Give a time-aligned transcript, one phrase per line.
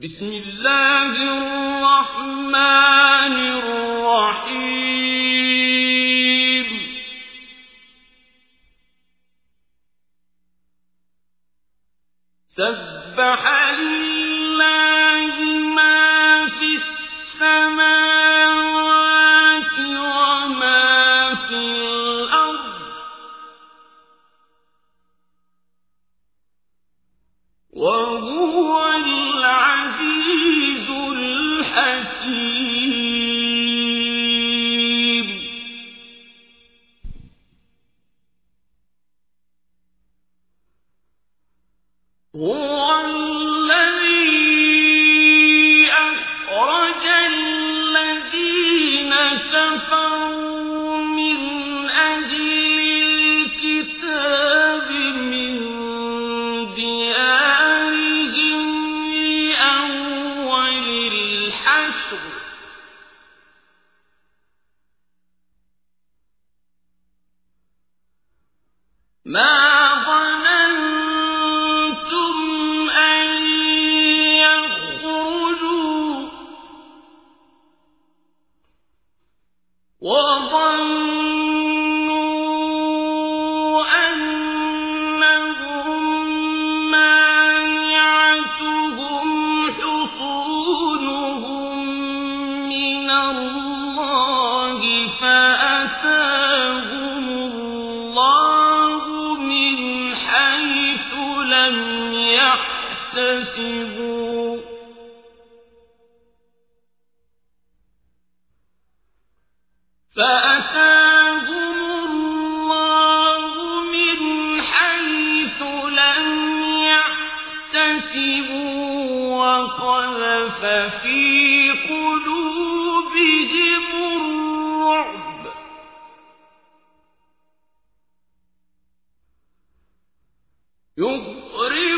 [0.00, 2.56] بسم الله الرحمن
[3.62, 4.66] الرحيم.
[12.56, 14.05] سبح لله
[130.98, 131.95] يخربون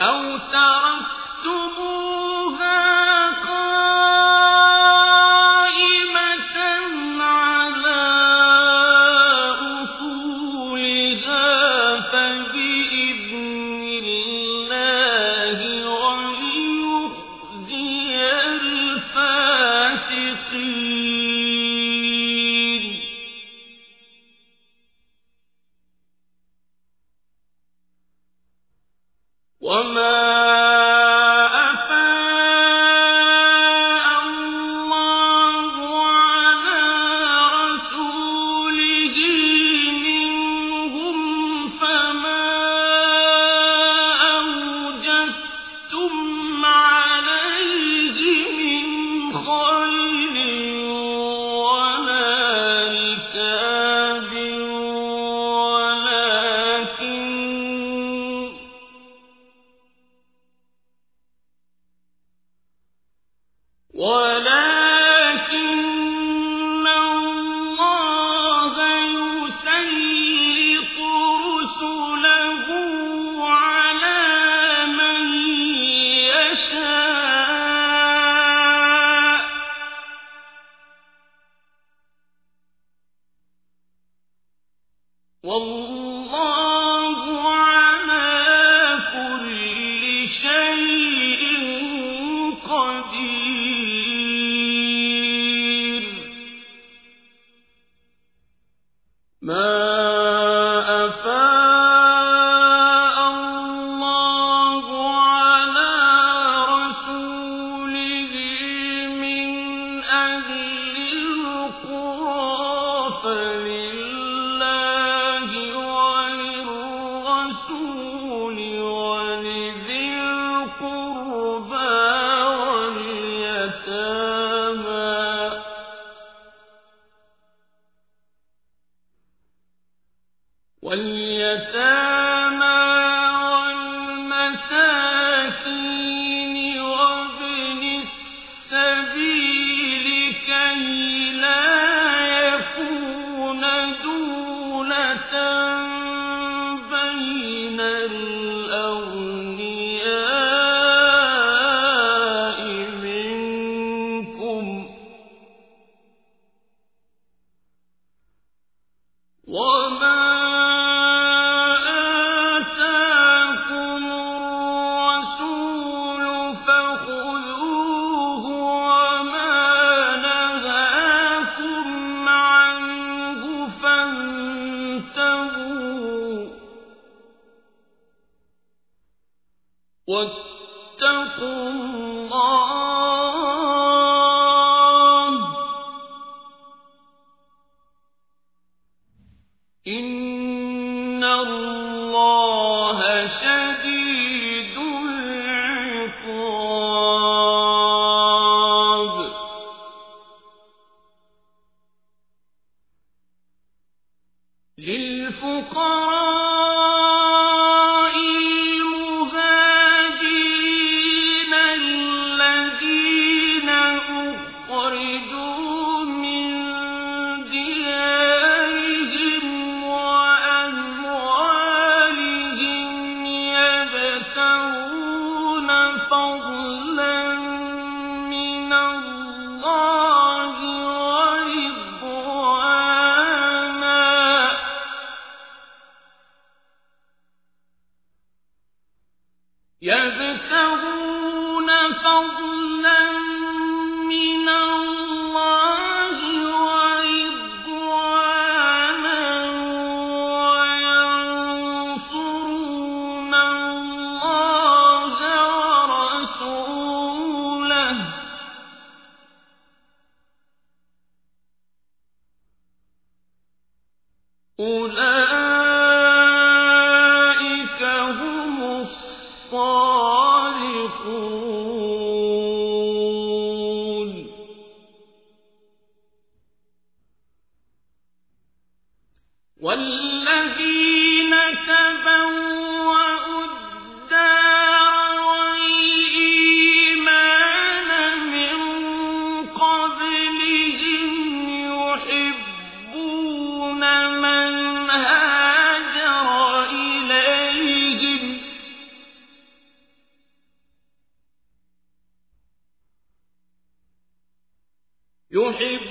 [0.00, 2.07] أو تركتموها
[85.48, 85.97] والله
[130.88, 132.07] واليتامى
[181.38, 181.67] تَتَّقُونَ
[305.38, 305.87] يحب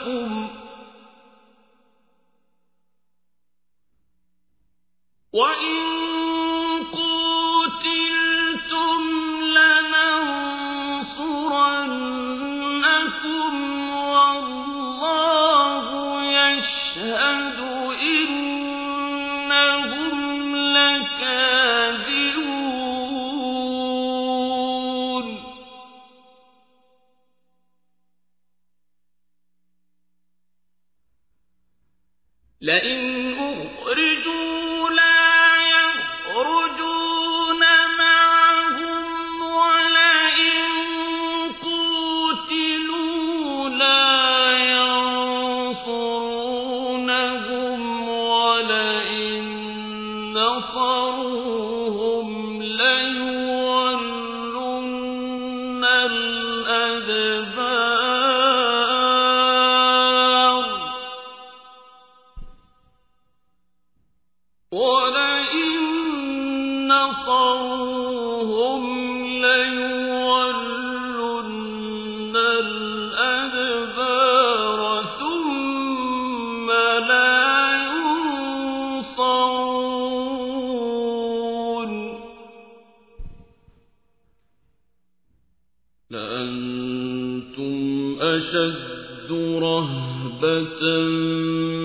[0.00, 0.39] لكم
[90.40, 91.80] بأسهم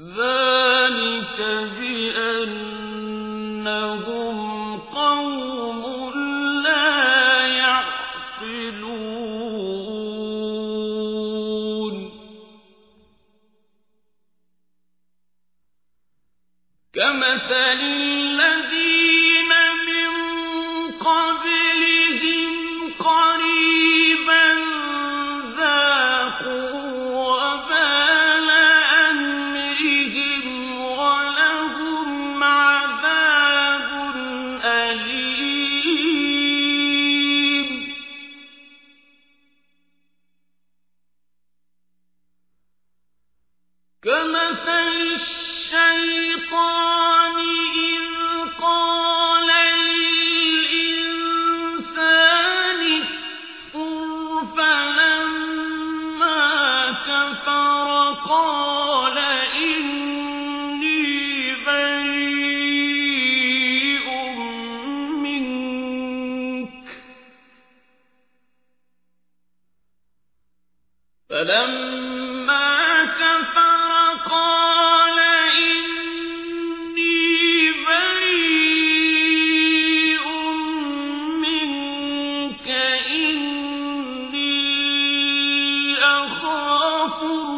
[0.00, 1.38] ذلك
[44.08, 44.88] كمثل
[45.20, 46.97] الشيطان
[87.22, 87.57] الله